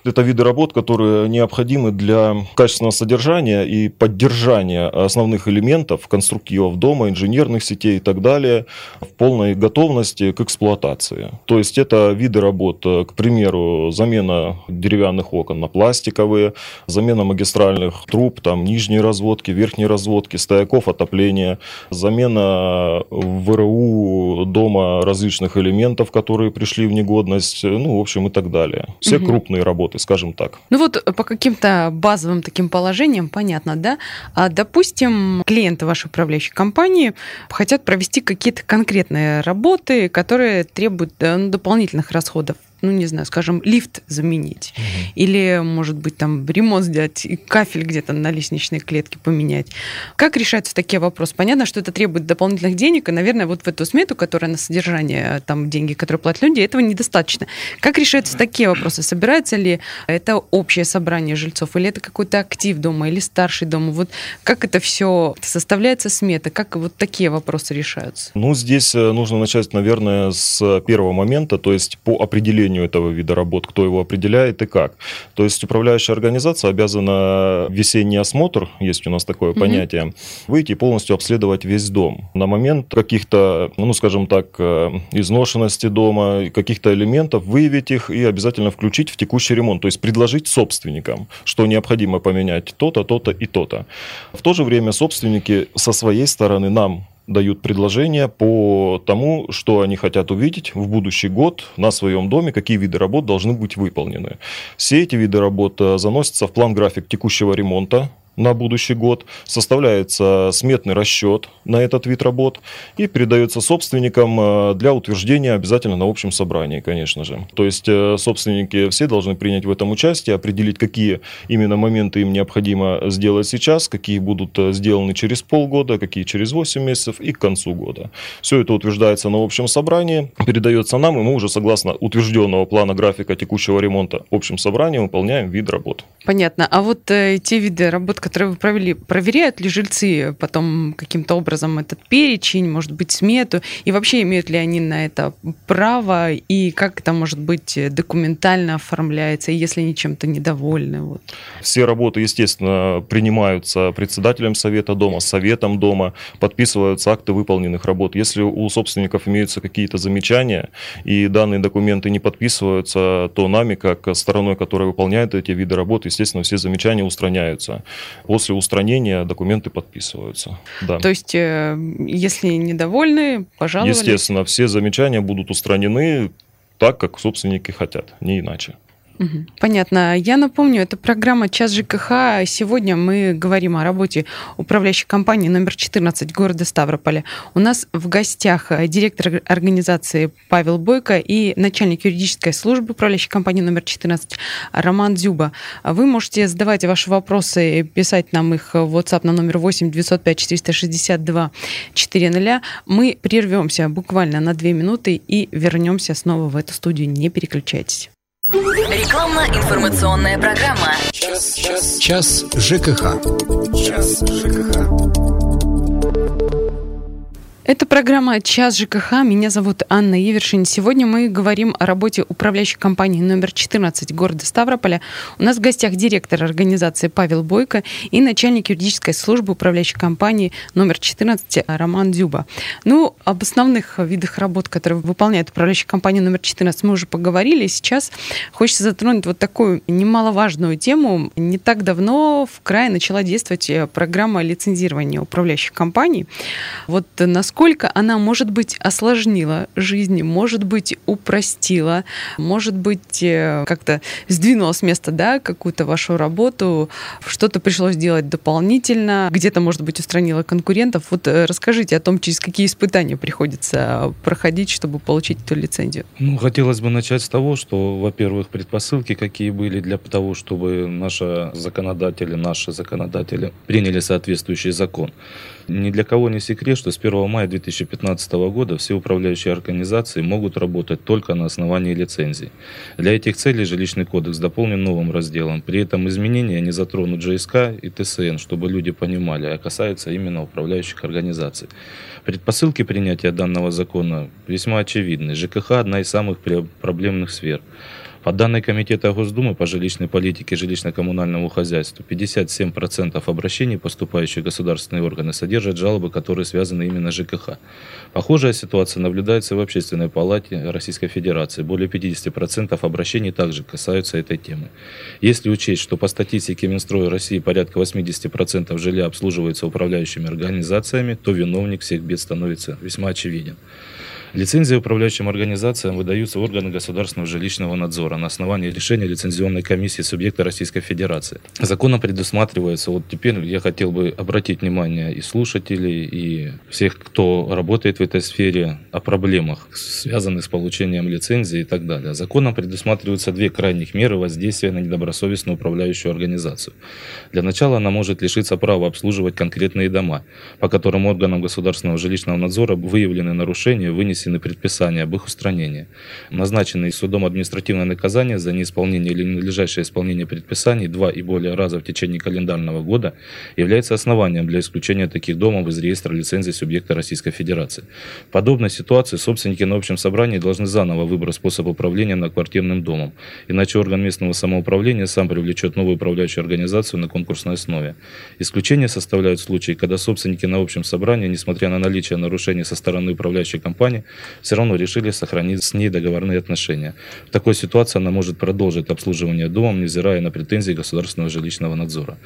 Это 0.07 0.21
виды 0.21 0.43
работ, 0.43 0.73
которые 0.73 1.27
необходимы 1.29 1.91
для 1.91 2.35
качественного 2.55 2.91
содержания 2.91 3.63
и 3.63 3.89
поддержания 3.89 4.87
основных 4.87 5.47
элементов, 5.47 6.07
конструктивов 6.07 6.77
дома, 6.77 7.09
инженерных 7.09 7.63
сетей 7.63 7.97
и 7.97 7.99
так 7.99 8.21
далее 8.21 8.65
в 9.01 9.07
полной 9.07 9.53
готовности 9.53 10.31
к 10.31 10.41
эксплуатации. 10.41 11.31
То 11.45 11.57
есть 11.57 11.77
это 11.77 12.11
виды 12.11 12.39
работ, 12.39 12.83
к 12.83 13.13
примеру, 13.15 13.91
замена 13.91 14.57
деревянных 14.67 15.33
окон 15.33 15.59
на 15.59 15.67
пластиковые, 15.67 16.53
замена 16.87 17.23
магистральных 17.23 18.05
труб, 18.07 18.41
там 18.41 18.63
нижние 18.63 19.01
разводки, 19.01 19.51
верхние 19.51 19.87
разводки, 19.87 20.37
стояков 20.37 20.87
отопления, 20.87 21.59
замена 21.89 23.03
ВРУ 23.09 24.45
дома 24.45 25.01
различных 25.01 25.57
элементов, 25.57 26.11
которые 26.11 26.51
пришли 26.51 26.87
в 26.87 26.93
негодность, 26.93 27.63
ну, 27.63 27.97
в 27.97 28.01
общем, 28.01 28.27
и 28.27 28.29
так 28.29 28.51
далее. 28.51 28.87
Все 29.01 29.17
угу. 29.17 29.25
крупные 29.25 29.63
работы, 29.63 29.96
скажем 29.99 30.33
так. 30.33 30.59
Ну 30.69 30.77
вот 30.77 31.03
по 31.15 31.23
каким-то 31.23 31.89
базовым 31.91 32.41
таким 32.41 32.69
положениям 32.69 33.29
понятно, 33.29 33.75
да? 33.75 33.97
А, 34.33 34.49
допустим, 34.49 35.43
клиенты 35.45 35.85
вашей 35.85 36.07
управляющей 36.07 36.53
компании 36.53 37.13
хотят 37.49 37.85
провести 37.85 38.21
какие-то 38.21 38.63
конкретные 38.63 39.41
работы, 39.41 40.09
которые 40.09 40.63
требуют 40.63 41.13
э, 41.19 41.37
ну, 41.37 41.49
дополнительных 41.49 42.11
расходов 42.11 42.57
ну, 42.81 42.91
не 42.91 43.05
знаю, 43.07 43.25
скажем, 43.25 43.61
лифт 43.63 44.01
заменить. 44.07 44.73
Угу. 44.75 44.83
Или, 45.15 45.61
может 45.63 45.95
быть, 45.95 46.17
там 46.17 46.45
ремонт 46.45 46.85
сделать, 46.85 47.25
и 47.25 47.35
кафель 47.35 47.83
где-то 47.83 48.13
на 48.13 48.31
лестничной 48.31 48.79
клетке 48.79 49.17
поменять. 49.19 49.67
Как 50.15 50.37
решаются 50.37 50.75
такие 50.75 50.99
вопросы? 50.99 51.33
Понятно, 51.35 51.65
что 51.65 51.79
это 51.79 51.91
требует 51.91 52.25
дополнительных 52.25 52.75
денег, 52.75 53.09
и, 53.09 53.11
наверное, 53.11 53.47
вот 53.47 53.63
в 53.63 53.67
эту 53.67 53.85
смету, 53.85 54.15
которая 54.15 54.51
на 54.51 54.57
содержание, 54.57 55.41
там, 55.45 55.69
деньги, 55.69 55.93
которые 55.93 56.19
платят 56.19 56.43
люди, 56.43 56.59
этого 56.61 56.81
недостаточно. 56.81 57.47
Как 57.79 57.97
решаются 57.97 58.37
такие 58.37 58.69
вопросы? 58.69 59.01
Собирается 59.01 59.55
ли 59.55 59.79
это 60.05 60.37
общее 60.37 60.85
собрание 60.85 61.35
жильцов, 61.35 61.75
или 61.75 61.89
это 61.89 61.99
какой-то 61.99 62.39
актив 62.39 62.77
дома, 62.77 63.09
или 63.09 63.19
старший 63.19 63.67
дом? 63.67 63.91
Вот 63.91 64.09
как 64.43 64.63
это 64.63 64.79
все 64.79 65.35
составляется 65.41 66.09
смета? 66.09 66.49
Как 66.49 66.75
вот 66.75 66.95
такие 66.95 67.29
вопросы 67.29 67.73
решаются? 67.73 68.31
Ну, 68.35 68.53
здесь 68.53 68.93
э, 68.93 69.11
нужно 69.11 69.39
начать, 69.39 69.73
наверное, 69.73 70.31
с 70.31 70.81
первого 70.81 71.11
момента, 71.11 71.57
то 71.57 71.73
есть 71.73 71.97
по 71.99 72.21
определению 72.21 72.66
определению 72.67 72.85
этого 72.85 73.09
вида 73.09 73.35
работ, 73.35 73.67
кто 73.67 73.83
его 73.83 73.99
определяет 73.99 74.61
и 74.61 74.65
как. 74.65 74.95
То 75.35 75.43
есть 75.43 75.63
управляющая 75.63 76.15
организация 76.15 76.69
обязана 76.69 77.67
весенний 77.69 78.17
осмотр, 78.17 78.67
есть 78.79 79.07
у 79.07 79.09
нас 79.09 79.25
такое 79.25 79.51
mm-hmm. 79.51 79.59
понятие, 79.59 80.13
выйти 80.47 80.73
и 80.73 80.75
полностью 80.75 81.15
обследовать 81.15 81.65
весь 81.65 81.89
дом. 81.89 82.29
На 82.33 82.47
момент 82.47 82.93
каких-то, 82.93 83.71
ну, 83.77 83.93
скажем 83.93 84.27
так, 84.27 84.47
э, 84.59 84.89
изношенности 85.13 85.87
дома, 85.89 86.49
каких-то 86.53 86.93
элементов, 86.93 87.45
выявить 87.45 87.91
их 87.91 88.09
и 88.09 88.23
обязательно 88.25 88.71
включить 88.71 89.09
в 89.09 89.17
текущий 89.17 89.55
ремонт, 89.55 89.81
то 89.81 89.87
есть 89.87 90.01
предложить 90.01 90.47
собственникам, 90.47 91.27
что 91.45 91.65
необходимо 91.67 92.19
поменять 92.19 92.73
то-то, 92.77 93.03
то-то 93.03 93.31
и 93.31 93.45
то-то. 93.45 93.85
В 94.33 94.41
то 94.41 94.53
же 94.53 94.63
время 94.63 94.91
собственники 94.91 95.67
со 95.75 95.93
своей 95.93 96.27
стороны 96.27 96.69
нам 96.69 97.05
дают 97.27 97.61
предложения 97.61 98.27
по 98.29 99.01
тому, 99.05 99.47
что 99.51 99.81
они 99.81 99.95
хотят 99.97 100.31
увидеть 100.31 100.73
в 100.75 100.87
будущий 100.87 101.27
год 101.27 101.65
на 101.77 101.91
своем 101.91 102.29
доме, 102.29 102.51
какие 102.51 102.77
виды 102.77 102.97
работ 102.97 103.25
должны 103.25 103.53
быть 103.53 103.75
выполнены. 103.77 104.37
Все 104.77 105.03
эти 105.03 105.15
виды 105.15 105.39
работ 105.39 105.79
э, 105.81 105.97
заносятся 105.97 106.47
в 106.47 106.53
план 106.53 106.73
график 106.73 107.07
текущего 107.07 107.53
ремонта, 107.53 108.09
на 108.37 108.53
будущий 108.53 108.93
год, 108.93 109.25
составляется 109.45 110.51
сметный 110.53 110.93
расчет 110.93 111.49
на 111.65 111.77
этот 111.77 112.05
вид 112.05 112.21
работ 112.21 112.59
и 112.95 113.07
передается 113.07 113.59
собственникам 113.59 114.39
э, 114.39 114.73
для 114.75 114.93
утверждения 114.93 115.53
обязательно 115.53 115.97
на 115.97 116.09
общем 116.09 116.31
собрании, 116.31 116.79
конечно 116.79 117.23
же. 117.23 117.45
То 117.55 117.65
есть 117.65 117.85
э, 117.87 118.15
собственники 118.17 118.89
все 118.89 119.07
должны 119.07 119.35
принять 119.35 119.65
в 119.65 119.71
этом 119.71 119.91
участие, 119.91 120.35
определить, 120.35 120.77
какие 120.77 121.19
именно 121.47 121.75
моменты 121.75 122.21
им 122.21 122.31
необходимо 122.31 123.01
сделать 123.07 123.47
сейчас, 123.47 123.89
какие 123.89 124.19
будут 124.19 124.57
э, 124.59 124.71
сделаны 124.71 125.13
через 125.13 125.41
полгода, 125.41 125.97
какие 125.97 126.23
через 126.23 126.51
8 126.51 126.81
месяцев 126.81 127.19
и 127.19 127.33
к 127.33 127.39
концу 127.39 127.73
года. 127.73 128.11
Все 128.41 128.61
это 128.61 128.73
утверждается 128.73 129.29
на 129.29 129.43
общем 129.43 129.67
собрании, 129.67 130.31
передается 130.45 130.97
нам, 130.97 131.19
и 131.19 131.23
мы 131.23 131.33
уже 131.33 131.49
согласно 131.49 131.93
утвержденного 131.93 132.65
плана 132.65 132.93
графика 132.93 133.35
текущего 133.35 133.79
ремонта 133.79 134.23
общим 134.29 134.57
собранием 134.57 135.03
выполняем 135.03 135.49
вид 135.49 135.69
работ. 135.69 136.05
Понятно. 136.25 136.67
А 136.69 136.81
вот 136.81 137.09
э, 137.09 137.39
те 137.41 137.59
виды 137.59 137.89
работ, 137.89 138.19
которые 138.27 138.49
вы 138.49 138.55
провели, 138.57 138.93
проверяют 138.93 139.61
ли 139.61 139.69
жильцы 139.69 140.35
потом 140.37 140.93
каким-то 140.97 141.35
образом 141.35 141.79
этот 141.79 142.05
перечень, 142.09 142.69
может 142.69 142.91
быть, 142.91 143.11
смету, 143.11 143.61
и 143.85 143.93
вообще 143.93 144.21
имеют 144.23 144.49
ли 144.49 144.57
они 144.57 144.81
на 144.81 145.05
это 145.05 145.33
право, 145.65 146.33
и 146.33 146.71
как 146.71 146.99
это, 146.99 147.13
может 147.13 147.39
быть, 147.39 147.79
документально 147.89 148.75
оформляется, 148.75 149.53
если 149.53 149.79
они 149.79 149.95
чем-то 149.95 150.27
недовольны? 150.27 151.03
Вот. 151.03 151.21
Все 151.61 151.85
работы, 151.85 152.19
естественно, 152.19 153.01
принимаются 153.07 153.93
председателем 153.93 154.55
совета 154.55 154.93
дома, 154.93 155.21
советом 155.21 155.79
дома, 155.79 156.13
подписываются 156.39 157.13
акты 157.13 157.31
выполненных 157.31 157.85
работ. 157.85 158.15
Если 158.15 158.41
у 158.41 158.69
собственников 158.69 159.25
имеются 159.29 159.61
какие-то 159.61 159.97
замечания, 159.97 160.67
и 161.05 161.29
данные 161.29 161.59
документы 161.59 162.09
не 162.09 162.19
подписываются, 162.19 163.31
то 163.33 163.47
нами, 163.47 163.75
как 163.75 164.13
стороной, 164.17 164.57
которая 164.57 164.89
выполняет 164.89 165.33
эти 165.33 165.51
виды 165.51 165.75
работ, 165.75 166.03
естественно, 166.03 166.43
все 166.43 166.57
замечания 166.57 167.05
устраняются. 167.05 167.83
После 168.25 168.55
устранения 168.55 169.23
документы 169.23 169.69
подписываются. 169.69 170.57
Да. 170.81 170.99
То 170.99 171.09
есть, 171.09 171.33
э, 171.35 171.77
если 171.99 172.49
недовольны, 172.49 173.45
пожалуйста. 173.57 174.03
Естественно, 174.03 174.43
все 174.45 174.67
замечания 174.67 175.21
будут 175.21 175.49
устранены 175.49 176.31
так, 176.77 176.97
как 176.97 177.19
собственники 177.19 177.71
хотят, 177.71 178.13
не 178.21 178.39
иначе. 178.39 178.75
Понятно. 179.59 180.17
Я 180.17 180.37
напомню, 180.37 180.81
это 180.81 180.97
программа 180.97 181.49
«Час 181.49 181.71
ЖКХ». 181.71 182.45
Сегодня 182.45 182.95
мы 182.95 183.33
говорим 183.33 183.75
о 183.75 183.83
работе 183.83 184.25
управляющей 184.57 185.05
компании 185.07 185.49
номер 185.49 185.75
14 185.75 186.31
города 186.31 186.65
Ставрополя. 186.65 187.23
У 187.53 187.59
нас 187.59 187.87
в 187.93 188.07
гостях 188.07 188.71
директор 188.87 189.41
организации 189.45 190.31
Павел 190.49 190.77
Бойко 190.77 191.17
и 191.17 191.59
начальник 191.59 192.05
юридической 192.05 192.53
службы 192.53 192.91
управляющей 192.91 193.29
компании 193.29 193.61
номер 193.61 193.81
14 193.81 194.37
Роман 194.71 195.15
Дзюба. 195.15 195.51
Вы 195.83 196.05
можете 196.05 196.47
задавать 196.47 196.85
ваши 196.85 197.09
вопросы, 197.09 197.83
писать 197.83 198.33
нам 198.33 198.53
их 198.53 198.73
в 198.73 198.97
WhatsApp 198.97 199.21
на 199.23 199.31
номер 199.31 199.57
8 199.57 199.91
905 199.91 200.37
462 200.37 201.51
400. 201.93 202.61
Мы 202.85 203.17
прервемся 203.21 203.89
буквально 203.89 204.39
на 204.39 204.53
две 204.53 204.73
минуты 204.73 205.21
и 205.27 205.49
вернемся 205.51 206.13
снова 206.13 206.49
в 206.49 206.55
эту 206.55 206.73
студию. 206.73 207.09
Не 207.09 207.29
переключайтесь. 207.29 208.09
Рекламно-информационная 208.53 210.37
программа. 210.37 210.93
Час, 211.11 211.55
час, 211.55 211.97
час 211.99 212.45
ЖКХ. 212.55 213.19
Час 213.75 214.23
ЖКХ. 214.25 215.26
Это 217.67 217.85
программа 217.85 218.39
«Час 218.39 218.77
ЖКХ». 218.77 219.11
Меня 219.23 219.49
зовут 219.49 219.83
Анна 219.89 220.15
Ивершин. 220.23 220.63
Сегодня 220.63 221.05
мы 221.05 221.27
говорим 221.27 221.75
о 221.77 221.85
работе 221.85 222.23
управляющей 222.29 222.77
компании 222.77 223.21
номер 223.21 223.51
14 223.51 224.15
города 224.15 224.45
Ставрополя. 224.45 225.01
У 225.37 225.43
нас 225.43 225.57
в 225.57 225.59
гостях 225.59 225.95
директор 225.95 226.41
организации 226.41 227.09
Павел 227.09 227.43
Бойко 227.43 227.83
и 228.09 228.21
начальник 228.21 228.69
юридической 228.69 229.13
службы 229.13 229.51
управляющей 229.51 229.99
компании 229.99 230.53
номер 230.75 230.97
14 230.97 231.65
Роман 231.67 232.13
Дюба. 232.13 232.45
Ну, 232.85 233.17
об 233.25 233.43
основных 233.43 233.99
видах 233.99 234.37
работ, 234.37 234.69
которые 234.69 235.01
выполняет 235.01 235.49
управляющая 235.49 235.87
компания 235.87 236.21
номер 236.21 236.39
14, 236.39 236.83
мы 236.83 236.93
уже 236.93 237.05
поговорили. 237.05 237.67
Сейчас 237.67 238.13
хочется 238.53 238.83
затронуть 238.83 239.25
вот 239.25 239.39
такую 239.39 239.83
немаловажную 239.87 240.77
тему. 240.77 241.33
Не 241.35 241.57
так 241.57 241.83
давно 241.83 242.47
в 242.49 242.61
крае 242.61 242.89
начала 242.89 243.23
действовать 243.23 243.69
программа 243.91 244.41
лицензирования 244.41 245.19
управляющих 245.19 245.73
компаний. 245.73 246.27
Вот 246.87 247.05
насколько 247.17 247.56
насколько 247.57 247.89
она, 247.95 248.19
может 248.19 248.51
быть, 248.51 248.77
осложнила 248.81 249.67
жизнь, 249.75 250.21
может 250.21 250.63
быть, 250.63 250.95
упростила, 251.07 252.03
может 252.37 252.75
быть, 252.75 253.23
э, 253.23 253.63
как-то 253.65 253.99
сдвинула 254.27 254.73
с 254.73 254.83
места 254.83 255.11
да, 255.11 255.39
какую-то 255.39 255.83
вашу 255.85 256.17
работу, 256.17 256.87
что-то 257.25 257.59
пришлось 257.59 257.95
делать 257.95 258.29
дополнительно, 258.29 259.29
где-то, 259.31 259.59
может 259.59 259.81
быть, 259.81 259.99
устранила 259.99 260.43
конкурентов. 260.43 261.05
Вот 261.09 261.27
э, 261.27 261.45
расскажите 261.45 261.97
о 261.97 261.99
том, 261.99 262.19
через 262.19 262.39
какие 262.39 262.67
испытания 262.67 263.17
приходится 263.17 264.13
проходить, 264.23 264.69
чтобы 264.69 264.99
получить 264.99 265.39
эту 265.43 265.55
лицензию. 265.55 266.05
Ну, 266.19 266.37
хотелось 266.37 266.79
бы 266.79 266.91
начать 266.91 267.23
с 267.23 267.29
того, 267.29 267.55
что, 267.55 267.97
во-первых, 267.97 268.49
предпосылки 268.49 269.15
какие 269.15 269.49
были 269.49 269.79
для 269.79 269.97
того, 269.97 270.35
чтобы 270.35 270.85
наши 270.85 271.49
законодатели, 271.55 272.35
наши 272.35 272.71
законодатели 272.71 273.51
приняли 273.65 273.99
соответствующий 273.99 274.71
закон. 274.71 275.11
Ни 275.67 275.91
для 275.91 276.05
кого 276.05 276.29
не 276.29 276.39
секрет, 276.39 276.77
что 276.77 276.91
с 276.91 276.97
1 276.97 277.29
мая 277.29 277.45
2015 277.45 278.31
года 278.33 278.77
все 278.77 278.93
управляющие 278.93 279.51
организации 279.51 280.21
могут 280.21 280.55
работать 280.55 281.03
только 281.03 281.33
на 281.35 281.45
основании 281.45 281.93
лицензий. 281.93 282.51
Для 282.97 283.13
этих 283.13 283.35
целей 283.35 283.65
жилищный 283.65 284.05
кодекс 284.05 284.37
дополнен 284.37 284.81
новым 284.81 285.11
разделом. 285.11 285.61
При 285.61 285.81
этом 285.81 286.07
изменения 286.07 286.61
не 286.61 286.71
затронут 286.71 287.21
ЖСК 287.21 287.73
и 287.81 287.89
ТСН, 287.89 288.37
чтобы 288.37 288.69
люди 288.69 288.91
понимали, 288.91 289.47
а 289.47 289.57
касается 289.57 290.11
именно 290.11 290.43
управляющих 290.43 291.03
организаций. 291.03 291.67
Предпосылки 292.23 292.83
принятия 292.83 293.31
данного 293.31 293.69
закона 293.71 294.29
весьма 294.47 294.79
очевидны. 294.79 295.35
ЖКХ– 295.35 295.71
одна 295.79 295.99
из 295.99 296.07
самых 296.07 296.39
проблемных 296.81 297.29
сфер. 297.29 297.61
По 298.27 298.33
данной 298.33 298.61
Комитета 298.61 299.13
Госдумы 299.13 299.55
по 299.55 299.65
жилищной 299.65 300.09
политике 300.09 300.55
и 300.55 300.57
жилищно-коммунальному 300.57 301.47
хозяйству 301.47 302.03
57% 302.03 303.23
обращений, 303.25 303.77
поступающих 303.77 304.41
в 304.41 304.43
государственные 304.43 305.01
органы, 305.03 305.31
содержат 305.31 305.77
жалобы, 305.77 306.09
которые 306.09 306.43
связаны 306.43 306.85
именно 306.87 307.09
с 307.09 307.15
ЖКХ. 307.15 307.51
Похожая 308.11 308.51
ситуация 308.51 308.99
наблюдается 308.99 309.55
в 309.55 309.61
Общественной 309.61 310.09
палате 310.09 310.71
Российской 310.71 311.07
Федерации. 311.07 311.61
Более 311.63 311.87
50% 311.87 312.77
обращений 312.81 313.31
также 313.31 313.63
касаются 313.63 314.17
этой 314.17 314.35
темы. 314.35 314.67
Если 315.21 315.49
учесть, 315.49 315.81
что 315.81 315.95
по 315.95 316.09
статистике 316.09 316.67
Минстроя 316.67 317.09
России 317.09 317.39
порядка 317.39 317.79
80% 317.79 318.77
жилья 318.77 319.05
обслуживается 319.05 319.67
управляющими 319.67 320.27
организациями, 320.27 321.13
то 321.13 321.31
виновник 321.31 321.79
всех 321.79 322.01
бед 322.01 322.19
становится 322.19 322.77
весьма 322.81 323.11
очевиден. 323.11 323.55
Лицензии 324.37 324.75
управляющим 324.75 325.27
организациям 325.29 325.97
выдаются 325.97 326.39
органы 326.39 326.69
государственного 326.69 327.25
жилищного 327.25 327.73
надзора 327.73 328.17
на 328.17 328.27
основании 328.27 328.69
решения 328.69 329.07
лицензионной 329.07 329.63
комиссии 329.63 330.03
субъекта 330.03 330.43
Российской 330.43 330.79
Федерации. 330.79 331.39
Законом 331.59 331.99
предусматривается, 331.99 332.91
вот 332.91 333.01
теперь 333.09 333.43
я 333.43 333.59
хотел 333.59 333.91
бы 333.91 334.13
обратить 334.15 334.61
внимание 334.61 335.11
и 335.11 335.21
слушателей, 335.21 336.05
и 336.05 336.51
всех, 336.69 336.99
кто 336.99 337.47
работает 337.51 337.97
в 337.97 338.01
этой 338.01 338.21
сфере, 338.21 338.77
о 338.91 338.99
проблемах, 338.99 339.69
связанных 339.73 340.43
с 340.43 340.47
получением 340.47 341.09
лицензии 341.09 341.61
и 341.61 341.63
так 341.63 341.87
далее. 341.87 342.13
Законом 342.13 342.53
предусматриваются 342.53 343.31
две 343.31 343.49
крайних 343.49 343.95
меры 343.95 344.17
воздействия 344.17 344.71
на 344.71 344.77
недобросовестную 344.77 345.55
управляющую 345.55 346.11
организацию. 346.11 346.75
Для 347.31 347.41
начала 347.41 347.77
она 347.77 347.89
может 347.89 348.21
лишиться 348.21 348.55
права 348.55 348.85
обслуживать 348.85 349.35
конкретные 349.35 349.89
дома, 349.89 350.25
по 350.59 350.69
которым 350.69 351.07
органам 351.07 351.41
государственного 351.41 351.97
жилищного 351.97 352.37
надзора 352.37 352.75
выявлены 352.75 353.33
нарушения, 353.33 353.89
вынесены 353.89 354.26
вынесены 354.27 354.39
предписания 354.39 355.03
об 355.03 355.15
их 355.15 355.25
устранении. 355.25 355.87
Назначенные 356.31 356.91
судом 356.91 357.25
административное 357.25 357.85
наказание 357.85 358.39
за 358.39 358.51
неисполнение 358.53 359.11
или 359.13 359.23
ненадлежащее 359.23 359.83
исполнение 359.83 360.25
предписаний 360.25 360.87
два 360.87 361.09
и 361.09 361.21
более 361.21 361.55
раза 361.55 361.79
в 361.79 361.83
течение 361.83 362.19
календарного 362.19 362.83
года 362.83 363.13
является 363.57 363.93
основанием 363.93 364.47
для 364.47 364.59
исключения 364.59 365.07
таких 365.07 365.37
домов 365.37 365.67
из 365.67 365.79
реестра 365.79 366.13
лицензий 366.13 366.53
субъекта 366.53 366.95
Российской 366.95 367.31
Федерации. 367.31 367.83
В 368.29 368.31
подобной 368.31 368.69
ситуации 368.69 369.17
собственники 369.17 369.65
на 369.65 369.75
общем 369.75 369.97
собрании 369.97 370.39
должны 370.39 370.65
заново 370.65 371.05
выбрать 371.05 371.35
способ 371.35 371.67
управления 371.67 372.15
многоквартирным 372.15 372.83
домом, 372.83 373.11
иначе 373.49 373.79
орган 373.79 374.01
местного 374.01 374.33
самоуправления 374.33 375.05
сам 375.07 375.27
привлечет 375.27 375.75
новую 375.75 375.95
управляющую 375.95 376.43
организацию 376.43 376.99
на 376.99 377.07
конкурсной 377.07 377.53
основе. 377.53 377.95
Исключение 378.39 378.87
составляют 378.87 379.39
случаи, 379.39 379.73
когда 379.73 379.97
собственники 379.97 380.47
на 380.47 380.57
общем 380.57 380.83
собрании, 380.83 381.27
несмотря 381.27 381.69
на 381.69 381.79
наличие 381.79 382.17
нарушений 382.17 382.63
со 382.63 382.75
стороны 382.75 383.11
управляющей 383.11 383.59
компании, 383.59 384.03
все 384.41 384.55
равно 384.55 384.75
решили 384.75 385.11
сохранить 385.11 385.63
с 385.63 385.73
ней 385.73 385.89
договорные 385.89 386.39
отношения. 386.39 386.93
В 387.27 387.31
такой 387.31 387.53
ситуации 387.53 387.99
она 387.99 388.11
может 388.11 388.37
продолжить 388.37 388.89
обслуживание 388.89 389.49
дома, 389.49 389.79
невзирая 389.79 390.21
на 390.21 390.31
претензии 390.31 390.73
государственного 390.73 391.29
жилищного 391.29 391.75
надзора. 391.75 392.17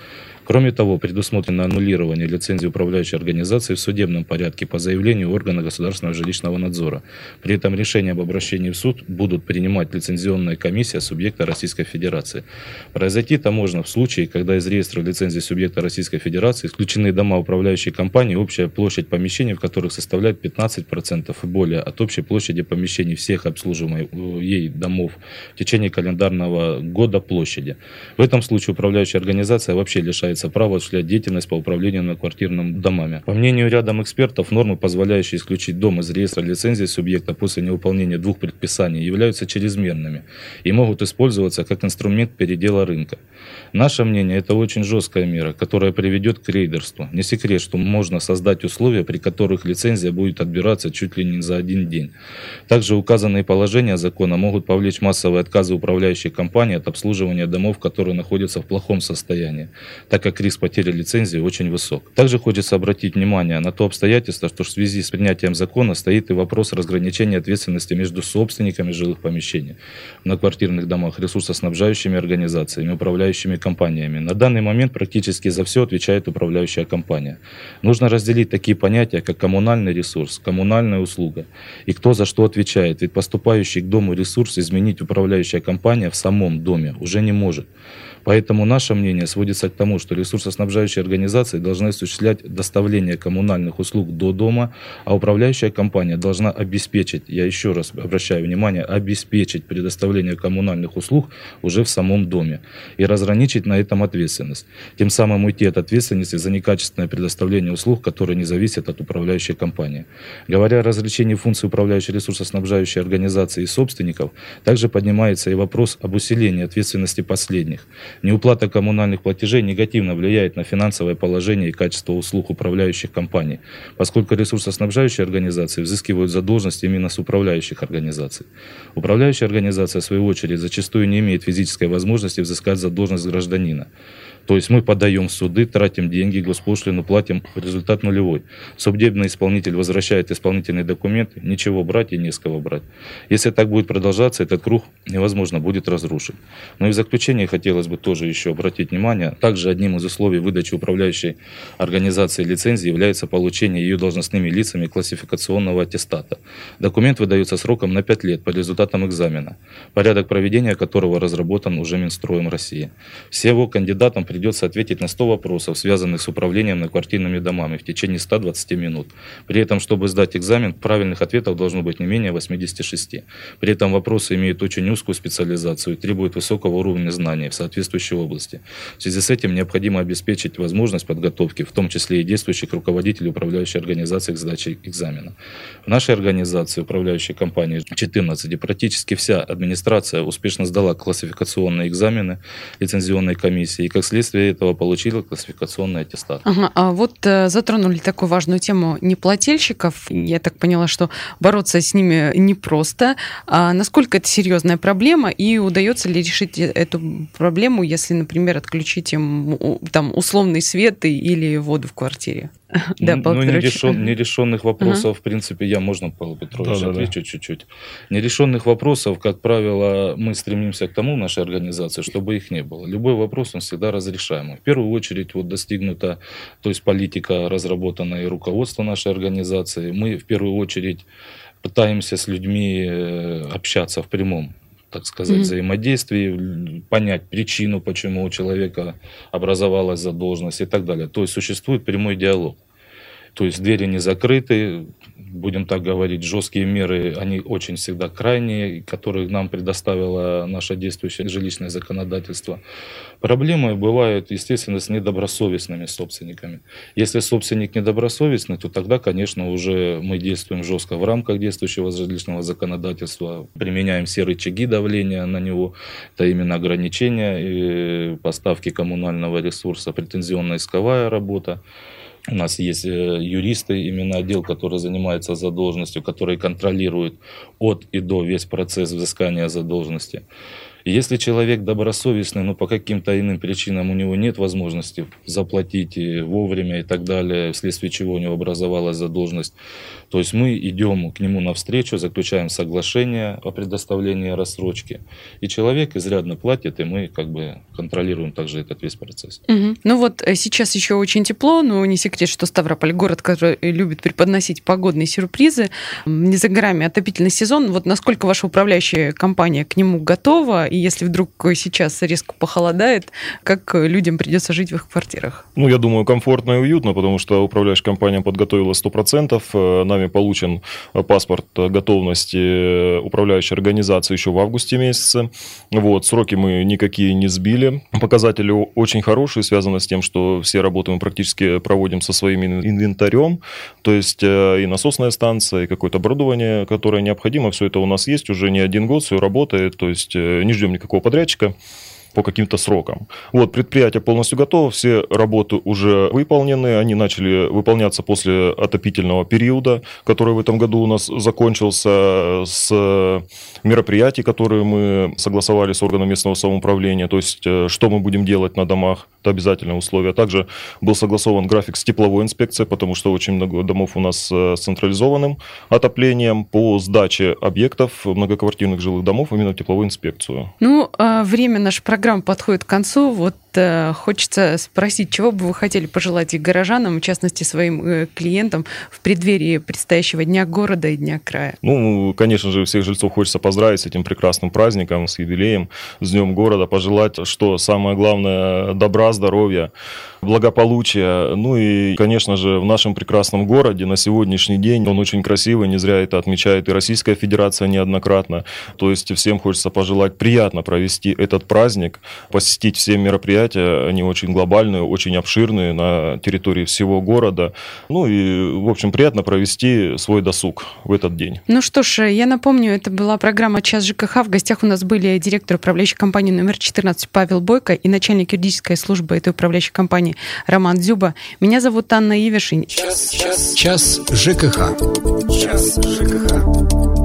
Кроме 0.52 0.74
того, 0.74 0.98
предусмотрено 0.98 1.64
аннулирование 1.64 2.28
лицензии 2.28 2.68
управляющей 2.68 3.18
организации 3.18 3.74
в 3.74 3.80
судебном 3.80 4.26
порядке 4.26 4.66
по 4.66 4.80
заявлению 4.80 5.32
органа 5.32 5.62
государственного 5.62 6.14
жилищного 6.14 6.58
надзора. 6.58 7.04
При 7.42 7.56
этом 7.56 7.74
решение 7.74 8.12
об 8.12 8.20
обращении 8.20 8.70
в 8.70 8.76
суд 8.76 9.02
будут 9.08 9.46
принимать 9.46 9.94
лицензионная 9.94 10.58
комиссия 10.58 11.00
субъекта 11.00 11.46
Российской 11.46 11.86
Федерации. 11.86 12.44
Произойти 12.92 13.36
это 13.36 13.52
можно 13.52 13.82
в 13.82 13.88
случае, 13.88 14.28
когда 14.28 14.58
из 14.58 14.68
реестра 14.68 15.02
лицензии 15.02 15.40
субъекта 15.40 15.80
Российской 15.80 16.18
Федерации 16.18 16.68
исключены 16.68 17.14
дома 17.14 17.38
управляющей 17.38 17.94
компании, 17.94 18.36
общая 18.36 18.68
площадь 18.68 19.08
помещений 19.08 19.54
в 19.54 19.60
которых 19.62 19.94
составляет 19.94 20.46
15% 20.46 21.34
и 21.44 21.48
более 21.48 21.80
от 21.80 22.02
общей 22.02 22.24
площади 22.24 22.62
помещений 22.62 23.16
всех 23.16 23.46
обслуживаемых 23.46 24.10
ей 24.44 24.68
домов 24.68 25.14
в 25.56 25.58
течение 25.58 25.90
календарного 25.90 26.82
года 26.82 27.22
площади. 27.22 27.78
В 28.18 28.22
этом 28.22 28.42
случае 28.42 28.74
управляющая 28.74 29.22
организация 29.22 29.76
вообще 29.76 30.02
лишается 30.02 30.41
имеется 30.42 30.50
право 30.50 30.78
осуществлять 30.78 31.08
деятельность 31.08 31.48
по 31.48 31.56
управлению 31.56 32.04
многоквартирными 32.04 32.80
домами. 32.80 33.22
По 33.26 33.34
мнению 33.34 33.70
рядом 33.70 34.02
экспертов, 34.02 34.52
нормы, 34.52 34.76
позволяющие 34.76 35.38
исключить 35.38 35.80
дом 35.80 36.00
из 36.00 36.10
реестра 36.10 36.42
лицензии 36.42 36.86
субъекта 36.86 37.34
после 37.34 37.64
невыполнения 37.64 38.18
двух 38.18 38.40
предписаний, 38.40 39.04
являются 39.04 39.46
чрезмерными 39.46 40.24
и 40.64 40.72
могут 40.72 41.02
использоваться 41.02 41.64
как 41.64 41.84
инструмент 41.84 42.32
передела 42.32 42.86
рынка. 42.86 43.18
Наше 43.74 44.04
мнение– 44.04 44.38
это 44.40 44.54
очень 44.56 44.84
жесткая 44.84 45.26
мера, 45.26 45.54
которая 45.54 45.92
приведет 45.92 46.40
к 46.40 46.50
рейдерству. 46.50 47.08
Не 47.14 47.24
секрет, 47.24 47.62
что 47.62 47.78
можно 47.78 48.20
создать 48.20 48.64
условия, 48.64 49.04
при 49.04 49.18
которых 49.18 49.66
лицензия 49.66 50.12
будет 50.12 50.42
отбираться 50.42 50.92
чуть 50.92 51.18
ли 51.18 51.26
не 51.26 51.42
за 51.42 51.58
один 51.58 51.88
день. 51.88 52.12
Также 52.68 52.96
указанные 52.96 53.44
положения 53.44 53.98
закона 53.98 54.38
могут 54.38 54.66
повлечь 54.66 55.02
массовые 55.02 55.42
отказы 55.42 55.74
управляющей 55.74 56.30
компании 56.30 56.78
от 56.78 56.88
обслуживания 56.88 57.48
домов, 57.48 57.80
которые 57.80 58.16
находятся 58.16 58.62
в 58.62 58.66
плохом 58.66 59.02
состоянии, 59.02 59.70
так 60.10 60.24
как 60.24 60.31
риск 60.40 60.60
потери 60.60 60.92
лицензии 60.92 61.40
очень 61.40 61.72
высок. 61.72 62.12
Также 62.14 62.40
хочется 62.40 62.76
обратить 62.76 63.16
внимание 63.16 63.60
на 63.60 63.72
то 63.72 63.86
обстоятельство, 63.86 64.48
что 64.48 64.64
в 64.64 64.70
связи 64.70 65.02
с 65.02 65.10
принятием 65.10 65.56
закона 65.56 65.96
стоит 65.96 66.30
и 66.30 66.34
вопрос 66.34 66.74
разграничения 66.74 67.38
ответственности 67.38 67.96
между 67.96 68.22
собственниками 68.22 68.92
жилых 68.92 69.20
помещений 69.20 69.76
на 70.24 70.38
квартирных 70.38 70.88
домах, 70.88 71.20
ресурсоснабжающими 71.20 72.18
организациями, 72.18 72.94
управляющими 72.94 73.58
компаниями. 73.58 74.20
На 74.20 74.34
данный 74.34 74.62
момент 74.62 74.94
практически 74.94 75.50
за 75.50 75.64
все 75.64 75.84
отвечает 75.84 76.28
управляющая 76.28 76.86
компания. 76.86 77.40
Нужно 77.82 78.10
разделить 78.10 78.50
такие 78.50 78.76
понятия, 78.76 79.22
как 79.22 79.38
коммунальный 79.38 79.94
ресурс, 79.94 80.40
коммунальная 80.40 81.00
услуга 81.00 81.46
и 81.86 81.94
кто 81.94 82.14
за 82.14 82.26
что 82.26 82.44
отвечает. 82.44 83.02
Ведь 83.02 83.12
поступающий 83.12 83.82
к 83.82 83.90
дому 83.90 84.14
ресурс 84.14 84.58
изменить 84.58 85.02
управляющая 85.02 85.62
компания 85.62 86.10
в 86.10 86.16
самом 86.16 86.64
доме 86.64 86.96
уже 87.00 87.22
не 87.22 87.32
может. 87.32 87.68
Поэтому 88.24 88.66
наше 88.66 88.94
мнение 88.94 89.28
сводится 89.28 89.70
к 89.70 89.74
тому, 89.74 90.00
что 90.00 90.16
ресурсоснабжающие 90.16 91.02
организации 91.02 91.58
должны 91.58 91.90
осуществлять 91.90 92.44
доставление 92.44 93.18
коммунальных 93.18 93.80
услуг 93.80 94.16
до 94.16 94.32
дома, 94.32 94.74
а 95.06 95.16
управляющая 95.16 95.72
компания 95.72 96.18
должна 96.18 96.52
обеспечить, 96.52 97.24
я 97.28 97.46
еще 97.46 97.72
раз 97.72 97.92
обращаю 97.96 98.44
внимание, 98.46 98.84
обеспечить 98.84 99.66
предоставление 99.66 100.36
коммунальных 100.36 100.98
услуг 100.98 101.30
уже 101.62 101.84
в 101.84 101.90
самом 101.90 102.30
доме 102.30 102.62
и 102.98 103.06
разграничить 103.06 103.66
на 103.66 103.80
этом 103.80 104.04
ответственность. 104.04 104.66
Тем 104.98 105.10
самым 105.10 105.46
уйти 105.46 105.66
от 105.66 105.78
ответственности 105.78 106.36
за 106.36 106.50
некачественное 106.50 107.08
предоставление 107.08 107.74
услуг, 107.74 108.02
которые 108.02 108.38
не 108.38 108.44
зависят 108.44 108.90
от 108.90 109.02
управляющей 109.02 109.56
компании. 109.56 110.06
Говоря 110.48 110.80
о 110.80 110.84
различении 110.84 111.36
функций 111.36 111.68
управляющей 111.68 112.14
ресурсоснабжающей 112.14 113.02
организации 113.02 113.64
и 113.64 113.68
собственников, 113.68 114.32
также 114.64 114.90
поднимается 114.90 115.50
и 115.50 115.54
вопрос 115.54 115.98
об 116.02 116.14
усилении 116.14 116.64
ответственности 116.64 117.22
последних. 117.22 117.88
Неуплата 118.24 118.70
коммунальных 118.70 119.22
платежей 119.22 119.62
негативно 119.62 120.16
влияет 120.16 120.56
на 120.56 120.64
финансовое 120.64 121.16
положение 121.16 121.70
и 121.70 121.72
качество 121.72 122.14
услуг 122.14 122.50
управляющих 122.50 123.12
компаний, 123.12 123.60
поскольку 123.98 124.36
ресурсоснабжающие 124.36 125.24
организации 125.24 125.82
взыскивают 125.82 126.32
задолженность 126.32 126.84
именно 126.84 127.10
с 127.10 127.20
управляющих 127.20 127.84
организаций. 127.84 128.46
Управляющая 128.96 129.48
организация, 129.48 130.02
в 130.02 130.06
свою 130.06 130.26
очередь, 130.26 130.60
зачастую 130.60 131.08
не 131.08 131.20
имеет 131.20 131.44
физической 131.44 131.88
возможности 131.88 132.42
взыскать 132.42 132.78
задолженность 132.78 133.28
гражданина. 133.28 133.88
То 134.46 134.56
есть 134.56 134.70
мы 134.70 134.82
подаем 134.82 135.28
в 135.28 135.32
суды, 135.32 135.66
тратим 135.66 136.10
деньги, 136.10 136.40
госпошлину 136.40 137.04
платим, 137.04 137.44
результат 137.56 138.04
нулевой. 138.04 138.44
Судебный 138.78 139.28
исполнитель 139.28 139.76
возвращает 139.76 140.32
исполнительные 140.32 140.84
документы, 140.84 141.40
ничего 141.42 141.84
брать 141.84 142.14
и 142.14 142.18
не 142.18 142.32
с 142.32 142.40
кого 142.40 142.60
брать. 142.60 142.84
Если 143.30 143.52
так 143.52 143.70
будет 143.70 143.88
продолжаться, 143.88 144.44
этот 144.44 144.62
круг 144.62 144.84
невозможно 145.08 145.60
будет 145.60 145.88
разрушить. 145.88 146.36
Но 146.80 146.88
и 146.88 146.92
в 146.92 146.94
заключение 146.94 147.48
хотелось 147.48 147.88
бы 147.88 147.98
тоже 147.98 148.26
еще 148.26 148.52
обратить 148.52 148.92
внимание, 148.92 149.36
также 149.40 149.70
одним 149.70 149.98
из 149.98 150.06
условий 150.06 150.40
выдачи 150.40 150.74
управляющей 150.74 151.38
организации 151.78 152.44
лицензии 152.44 152.88
является 152.88 153.28
получение 153.28 153.84
ее 153.84 153.98
должностными 153.98 154.50
лицами 154.50 154.88
классификационного 154.88 155.84
аттестата. 155.84 156.40
Документ 156.80 157.20
выдается 157.20 157.58
сроком 157.58 157.94
на 157.94 158.04
5 158.04 158.24
лет 158.24 158.44
по 158.44 158.50
результатам 158.50 159.06
экзамена, 159.06 159.58
порядок 159.94 160.28
проведения 160.28 160.76
которого 160.76 161.20
разработан 161.20 161.78
уже 161.80 161.98
Минстроем 161.98 162.50
России. 162.50 162.92
Всего 163.30 163.68
кандидатам 163.68 164.26
придется 164.42 164.66
ответить 164.66 165.02
на 165.02 165.08
100 165.08 165.28
вопросов, 165.28 165.78
связанных 165.78 166.20
с 166.20 166.28
управлением 166.28 166.78
многоквартирными 166.78 167.38
домами 167.38 167.78
в 167.78 167.84
течение 167.84 168.18
120 168.18 168.72
минут. 168.72 169.08
При 169.46 169.62
этом, 169.62 169.80
чтобы 169.80 170.08
сдать 170.08 170.36
экзамен, 170.36 170.74
правильных 170.74 171.22
ответов 171.22 171.56
должно 171.56 171.84
быть 171.84 172.00
не 172.00 172.08
менее 172.08 172.32
86. 172.32 173.24
При 173.60 173.72
этом 173.72 173.92
вопросы 173.92 174.34
имеют 174.34 174.64
очень 174.64 174.90
узкую 174.90 175.14
специализацию 175.14 175.94
и 175.94 176.00
требуют 176.00 176.34
высокого 176.34 176.78
уровня 176.78 177.12
знаний 177.12 177.50
в 177.50 177.54
соответствующей 177.54 178.16
области. 178.16 178.62
В 178.98 179.04
связи 179.04 179.22
с 179.22 179.30
этим 179.30 179.54
необходимо 179.54 180.00
обеспечить 180.00 180.58
возможность 180.58 181.06
подготовки, 181.06 181.62
в 181.62 181.72
том 181.72 181.88
числе 181.88 182.22
и 182.22 182.24
действующих 182.24 182.74
руководителей 182.74 183.30
управляющей 183.30 183.80
организации 183.80 184.34
к 184.34 184.38
сдаче 184.38 184.80
экзамена. 184.84 185.36
В 185.86 185.88
нашей 185.88 186.16
организации, 186.16 186.82
управляющей 186.82 187.36
компании 187.36 187.84
14, 187.96 188.60
практически 188.60 189.14
вся 189.14 189.42
администрация 189.42 190.24
успешно 190.24 190.66
сдала 190.66 190.96
классификационные 190.96 191.90
экзамены 191.90 192.40
лицензионной 192.80 193.36
комиссии 193.36 193.86
и, 193.86 193.88
как 193.88 194.04
следствие, 194.04 194.21
вследствие 194.22 194.52
этого 194.52 194.74
получил 194.74 195.24
классификационный 195.24 196.02
аттестат. 196.02 196.42
Ага, 196.44 196.72
а 196.76 196.92
вот 196.92 197.18
э, 197.24 197.50
затронули 197.50 197.98
такую 197.98 198.30
важную 198.30 198.60
тему 198.60 198.98
неплательщиков. 199.02 200.10
Я 200.10 200.40
так 200.40 200.58
поняла, 200.58 200.88
что 200.88 201.10
бороться 201.40 201.82
с 201.82 201.94
ними 201.94 202.32
непросто. 202.36 203.16
А 203.48 203.74
насколько 203.74 204.18
это 204.18 204.28
серьезная 204.28 204.78
проблема 204.78 205.30
и 205.30 205.58
удается 205.58 206.10
ли 206.10 206.22
решить 206.22 206.60
э, 206.60 206.72
эту 206.72 207.28
проблему, 207.38 207.84
если, 207.84 208.14
например, 208.14 208.58
отключить 208.58 209.14
им 209.14 209.80
там 209.92 210.12
условный 210.16 210.62
свет 210.62 211.04
или 211.06 211.58
воду 211.58 211.88
в 211.88 211.94
квартире? 211.94 212.50
Да, 213.00 213.16
ну, 213.16 213.34
ну 213.34 213.44
нерешен, 213.44 214.06
нерешенных 214.06 214.64
вопросов, 214.64 215.12
ага. 215.12 215.20
в 215.20 215.22
принципе, 215.22 215.66
я 215.66 215.80
можно, 215.80 216.10
Павел 216.12 216.38
Петрович, 216.38 216.82
да, 216.82 216.90
отвечу 216.90 217.20
да. 217.20 217.26
чуть-чуть. 217.26 217.66
Нерешенных 218.10 218.66
вопросов, 218.66 219.20
как 219.20 219.42
правило, 219.42 220.16
мы 220.18 220.36
стремимся 220.36 220.88
к 220.88 220.94
тому 220.94 221.16
в 221.16 221.18
нашей 221.18 221.44
организации, 221.44 222.02
чтобы 222.02 222.38
их 222.38 222.52
не 222.52 222.64
было. 222.64 222.86
Любой 222.86 223.16
вопрос, 223.16 223.56
он 223.56 223.62
всегда 223.62 223.92
разрешаемый. 223.92 224.58
В 224.58 224.62
первую 224.62 224.90
очередь, 224.92 225.34
вот 225.34 225.48
достигнута, 225.48 226.20
то 226.62 226.70
есть 226.70 226.84
политика, 226.84 227.50
разработанная 227.50 228.24
и 228.24 228.28
руководство 228.28 228.84
нашей 228.84 229.12
организации. 229.12 229.92
Мы 229.92 230.18
в 230.18 230.26
первую 230.26 230.56
очередь 230.56 231.06
пытаемся 231.62 232.18
с 232.18 232.28
людьми 232.28 232.86
э, 232.90 233.50
общаться 233.54 234.02
в 234.02 234.08
прямом 234.08 234.54
так 234.92 235.06
сказать, 235.06 235.38
mm-hmm. 235.38 235.42
взаимодействии, 235.42 236.84
понять 236.90 237.24
причину, 237.30 237.82
почему 237.82 238.24
у 238.24 238.30
человека 238.30 238.96
образовалась 239.32 240.02
задолженность 240.02 240.62
и 240.62 240.66
так 240.66 240.86
далее. 240.86 241.08
То 241.08 241.22
есть 241.22 241.34
существует 241.34 241.86
прямой 241.86 242.16
диалог. 242.16 242.58
То 243.34 243.46
есть 243.46 243.62
двери 243.64 243.86
не 243.86 244.00
закрыты, 244.00 244.86
будем 245.16 245.66
так 245.66 245.82
говорить, 245.82 246.24
жесткие 246.24 246.66
меры, 246.66 247.16
они 247.18 247.40
очень 247.40 247.78
всегда 247.78 248.10
крайние, 248.10 248.84
которые 248.84 249.30
нам 249.30 249.48
предоставило 249.48 250.46
наше 250.46 250.76
действующее 250.76 251.30
жилищное 251.30 251.70
законодательство. 251.70 252.60
Проблемы 253.22 253.76
бывают, 253.76 254.32
естественно, 254.32 254.80
с 254.80 254.90
недобросовестными 254.90 255.86
собственниками. 255.86 256.60
Если 256.96 257.22
собственник 257.22 257.76
недобросовестный, 257.76 258.58
то 258.58 258.68
тогда, 258.68 259.00
конечно, 259.00 259.50
уже 259.50 260.02
мы 260.04 260.18
действуем 260.18 260.64
жестко 260.64 260.98
в 260.98 261.06
рамках 261.06 261.40
действующего 261.40 261.92
жилищного 261.92 262.42
законодательства, 262.42 263.48
применяем 263.58 264.06
все 264.06 264.24
рычаги 264.24 264.66
давления 264.66 265.26
на 265.26 265.40
него, 265.40 265.74
это 266.16 266.26
именно 266.26 266.56
ограничения 266.56 268.18
поставки 268.18 268.70
коммунального 268.70 269.38
ресурса, 269.38 269.94
претензионно 269.94 270.56
исковая 270.56 271.10
работа. 271.10 271.62
У 272.28 272.36
нас 272.36 272.60
есть 272.60 272.86
э, 272.86 272.90
юристы, 272.90 273.82
именно 273.82 274.18
отдел, 274.18 274.44
который 274.44 274.78
занимается 274.78 275.36
задолженностью, 275.36 276.04
который 276.04 276.38
контролирует 276.38 277.16
от 277.60 277.86
и 277.92 278.00
до 278.00 278.24
весь 278.24 278.46
процесс 278.46 278.92
взыскания 278.92 279.48
задолженности. 279.48 280.24
Если 280.86 281.18
человек 281.18 281.62
добросовестный, 281.62 282.44
но 282.44 282.56
по 282.56 282.68
каким-то 282.68 283.20
иным 283.20 283.40
причинам 283.40 283.90
у 283.90 283.94
него 283.94 284.16
нет 284.16 284.38
возможности 284.38 285.06
заплатить 285.26 285.98
вовремя 285.98 286.80
и 286.80 286.84
так 286.84 287.04
далее, 287.04 287.52
вследствие 287.52 287.90
чего 287.90 288.14
у 288.14 288.20
него 288.20 288.34
образовалась 288.34 288.98
задолженность, 288.98 289.54
то 290.10 290.20
есть 290.20 290.34
мы 290.34 290.58
идем 290.58 291.12
к 291.12 291.20
нему 291.20 291.40
навстречу, 291.40 291.98
заключаем 291.98 292.50
соглашение 292.50 293.40
о 293.44 293.52
предоставлении 293.52 294.30
рассрочки, 294.30 295.02
и 295.40 295.48
человек 295.48 295.96
изрядно 295.96 296.36
платит, 296.36 296.80
и 296.80 296.84
мы 296.84 297.08
как 297.08 297.30
бы 297.30 297.60
контролируем 297.76 298.32
также 298.32 298.60
этот 298.60 298.82
весь 298.82 298.96
процесс. 298.96 299.42
Угу. 299.48 299.76
Ну 299.84 299.98
вот 299.98 300.22
э, 300.24 300.36
сейчас 300.36 300.76
еще 300.76 300.96
очень 300.96 301.24
тепло, 301.24 301.62
но 301.62 301.86
не 301.86 301.98
секрет, 301.98 302.30
что 302.30 302.46
Ставрополь 302.46 302.92
город, 302.92 303.22
который 303.22 303.58
любит 303.62 304.02
преподносить 304.02 304.64
погодные 304.64 305.08
сюрпризы. 305.08 305.70
Не 306.06 306.36
за 306.36 306.50
горами 306.50 306.86
отопительный 306.86 307.30
сезон. 307.30 307.72
Вот 307.72 307.86
насколько 307.86 308.26
ваша 308.26 308.48
управляющая 308.48 309.14
компания 309.14 309.64
к 309.64 309.78
нему 309.78 310.00
готова 310.00 310.68
и 310.72 310.78
если 310.78 311.06
вдруг 311.06 311.30
сейчас 311.56 312.02
резко 312.02 312.34
похолодает, 312.38 313.12
как 313.44 313.74
людям 313.74 314.18
придется 314.18 314.54
жить 314.54 314.72
в 314.72 314.76
их 314.76 314.88
квартирах? 314.90 315.46
Ну, 315.56 315.68
я 315.68 315.78
думаю, 315.78 316.06
комфортно 316.06 316.54
и 316.54 316.58
уютно, 316.58 316.94
потому 316.94 317.20
что 317.20 317.44
управляющая 317.44 317.84
компания 317.84 318.22
подготовила 318.22 318.72
100%. 318.72 319.42
Э, 319.54 319.84
нами 319.84 320.08
получен 320.08 320.62
паспорт 320.94 321.46
готовности 321.56 323.00
управляющей 323.00 323.54
организации 323.56 324.14
еще 324.14 324.32
в 324.32 324.40
августе 324.40 324.78
месяце. 324.78 325.30
Вот, 325.72 326.06
сроки 326.06 326.36
мы 326.36 326.64
никакие 326.64 327.14
не 327.14 327.28
сбили. 327.28 327.84
Показатели 328.00 328.52
очень 328.52 329.02
хорошие, 329.02 329.44
связаны 329.44 329.80
с 329.80 329.88
тем, 329.88 330.02
что 330.02 330.42
все 330.42 330.62
работы 330.62 330.92
мы 330.92 331.00
практически 331.00 331.60
проводим 331.60 332.02
со 332.02 332.14
своим 332.14 332.44
инвентарем. 332.44 333.42
То 333.82 333.94
есть 333.94 334.24
э, 334.24 334.64
и 334.64 334.66
насосная 334.66 335.12
станция, 335.12 335.64
и 335.64 335.68
какое-то 335.68 335.98
оборудование, 335.98 336.66
которое 336.66 337.02
необходимо, 337.02 337.52
все 337.52 337.66
это 337.66 337.80
у 337.80 337.86
нас 337.86 338.08
есть 338.08 338.30
уже 338.30 338.52
не 338.52 338.60
один 338.60 338.88
год, 338.88 339.04
все 339.04 339.18
работает. 339.18 339.78
То 339.78 339.90
есть 339.90 340.16
э, 340.16 340.44
не 340.44 340.54
ждем 340.62 340.74
никакого 340.74 341.02
подрядчика 341.02 341.56
по 342.14 342.24
каким-то 342.24 342.58
срокам. 342.58 343.08
Вот, 343.32 343.52
предприятие 343.52 344.02
полностью 344.02 344.38
готово, 344.38 344.70
все 344.70 345.06
работы 345.10 345.62
уже 345.64 346.10
выполнены, 346.12 346.78
они 346.78 346.96
начали 346.96 347.48
выполняться 347.48 348.04
после 348.04 348.52
отопительного 348.52 349.26
периода, 349.26 349.82
который 350.04 350.34
в 350.34 350.40
этом 350.40 350.58
году 350.58 350.80
у 350.80 350.88
нас 350.88 351.08
закончился 351.08 352.44
с 352.46 352.70
мероприятий, 353.64 354.24
которые 354.24 354.64
мы 354.64 355.14
согласовали 355.18 355.74
с 355.74 355.84
органом 355.84 356.10
местного 356.10 356.36
самоуправления, 356.36 357.08
то 357.08 357.18
есть 357.18 357.42
э, 357.46 357.68
что 357.70 357.90
мы 357.90 358.00
будем 358.00 358.26
делать 358.26 358.58
на 358.58 358.66
домах, 358.66 359.08
это 359.22 359.30
обязательное 359.30 359.76
условие. 359.76 360.14
Также 360.14 360.48
был 360.82 360.96
согласован 360.96 361.48
график 361.48 361.78
с 361.78 361.84
тепловой 361.84 362.24
инспекцией, 362.24 362.68
потому 362.68 362.96
что 362.96 363.12
очень 363.12 363.34
много 363.34 363.64
домов 363.64 363.92
у 363.96 364.00
нас 364.00 364.30
э, 364.32 364.56
с 364.58 364.62
централизованным 364.62 365.38
отоплением 365.70 366.44
по 366.44 366.80
сдаче 366.80 367.36
объектов 367.40 368.06
многоквартирных 368.06 368.82
жилых 368.82 369.04
домов 369.04 369.30
именно 369.32 369.52
в 369.52 369.56
тепловую 369.56 369.88
инспекцию. 369.88 370.54
Ну, 370.60 370.90
а 370.98 371.24
время 371.24 371.60
наш 371.60 371.82
программы 371.84 372.24
подходит 372.24 372.64
к 372.64 372.68
концу. 372.68 373.12
Вот 373.12 373.36
хочется 373.96 374.58
спросить, 374.58 375.10
чего 375.10 375.32
бы 375.32 375.48
вы 375.48 375.54
хотели 375.54 375.86
пожелать 375.86 376.34
и 376.34 376.38
горожанам, 376.38 376.98
в 376.98 377.02
частности, 377.02 377.44
своим 377.44 377.86
э, 377.86 378.08
клиентам 378.14 378.66
в 378.90 379.00
преддверии 379.02 379.58
предстоящего 379.58 380.26
Дня 380.26 380.46
города 380.46 380.88
и 380.88 380.98
Дня 380.98 381.20
края? 381.24 381.56
Ну, 381.62 382.14
конечно 382.14 382.52
же, 382.52 382.66
всех 382.66 382.84
жильцов 382.84 383.14
хочется 383.14 383.40
поздравить 383.40 383.82
с 383.82 383.86
этим 383.86 384.04
прекрасным 384.04 384.52
праздником, 384.52 385.08
с 385.08 385.20
юбилеем, 385.20 385.70
с 386.00 386.12
Днем 386.12 386.36
города, 386.36 386.66
пожелать, 386.66 387.28
что 387.28 387.58
самое 387.58 387.96
главное, 387.96 388.74
добра, 388.74 389.14
здоровья, 389.14 389.72
благополучия. 390.22 391.36
Ну 391.36 391.58
и, 391.58 391.96
конечно 391.96 392.38
же, 392.38 392.60
в 392.60 392.66
нашем 392.66 392.94
прекрасном 392.96 393.46
городе 393.48 393.86
на 393.86 393.96
сегодняшний 393.96 394.58
день 394.58 394.88
он 394.88 395.00
очень 395.00 395.24
красивый, 395.24 395.68
не 395.68 395.78
зря 395.78 395.96
это 395.96 396.18
отмечает 396.18 396.70
и 396.70 396.72
Российская 396.72 397.16
Федерация 397.16 397.68
неоднократно. 397.68 398.46
То 398.78 398.90
есть 398.90 399.14
всем 399.16 399.40
хочется 399.40 399.70
пожелать 399.70 400.18
приятно 400.18 400.62
провести 400.62 401.16
этот 401.18 401.46
праздник, 401.46 402.00
посетить 402.30 402.78
все 402.78 402.98
мероприятия, 402.98 403.88
они 403.88 404.04
очень 404.04 404.32
глобальные, 404.32 404.84
очень 404.84 405.16
обширные 405.18 405.74
на 405.74 406.20
территории 406.20 406.66
всего 406.66 407.02
города. 407.02 407.54
Ну 407.90 408.06
и, 408.06 408.52
в 408.54 408.70
общем, 408.70 408.92
приятно 408.92 409.24
провести 409.24 409.98
свой 409.98 410.22
досуг 410.22 410.66
в 410.84 410.94
этот 410.94 411.16
день. 411.16 411.40
Ну 411.48 411.62
что 411.62 411.84
ж, 411.84 412.10
я 412.10 412.26
напомню, 412.26 412.74
это 412.74 412.92
была 412.92 413.18
программа 413.18 413.62
«Час 413.62 413.86
ЖКХ». 413.86 414.18
В 414.18 414.30
гостях 414.30 414.60
у 414.62 414.68
нас 414.68 414.84
были 414.84 415.18
директор 415.18 415.58
управляющей 415.58 415.98
компании 415.98 416.32
номер 416.32 416.58
14 416.58 417.10
Павел 417.10 417.42
Бойко 417.42 417.74
и 417.74 417.88
начальник 417.88 418.34
юридической 418.34 418.78
службы 418.78 419.18
этой 419.18 419.30
управляющей 419.30 419.72
компании 419.72 420.11
Роман 420.48 420.78
Дзюба. 420.78 421.16
Меня 421.40 421.62
зовут 421.62 421.92
Анна 421.94 422.14
Ивишин. 422.28 422.66
Час, 422.66 423.10
час, 423.12 423.54
час 423.54 424.00
ЖКХ. 424.12 424.78
Час 425.30 425.80
ЖКХ. 425.84 427.01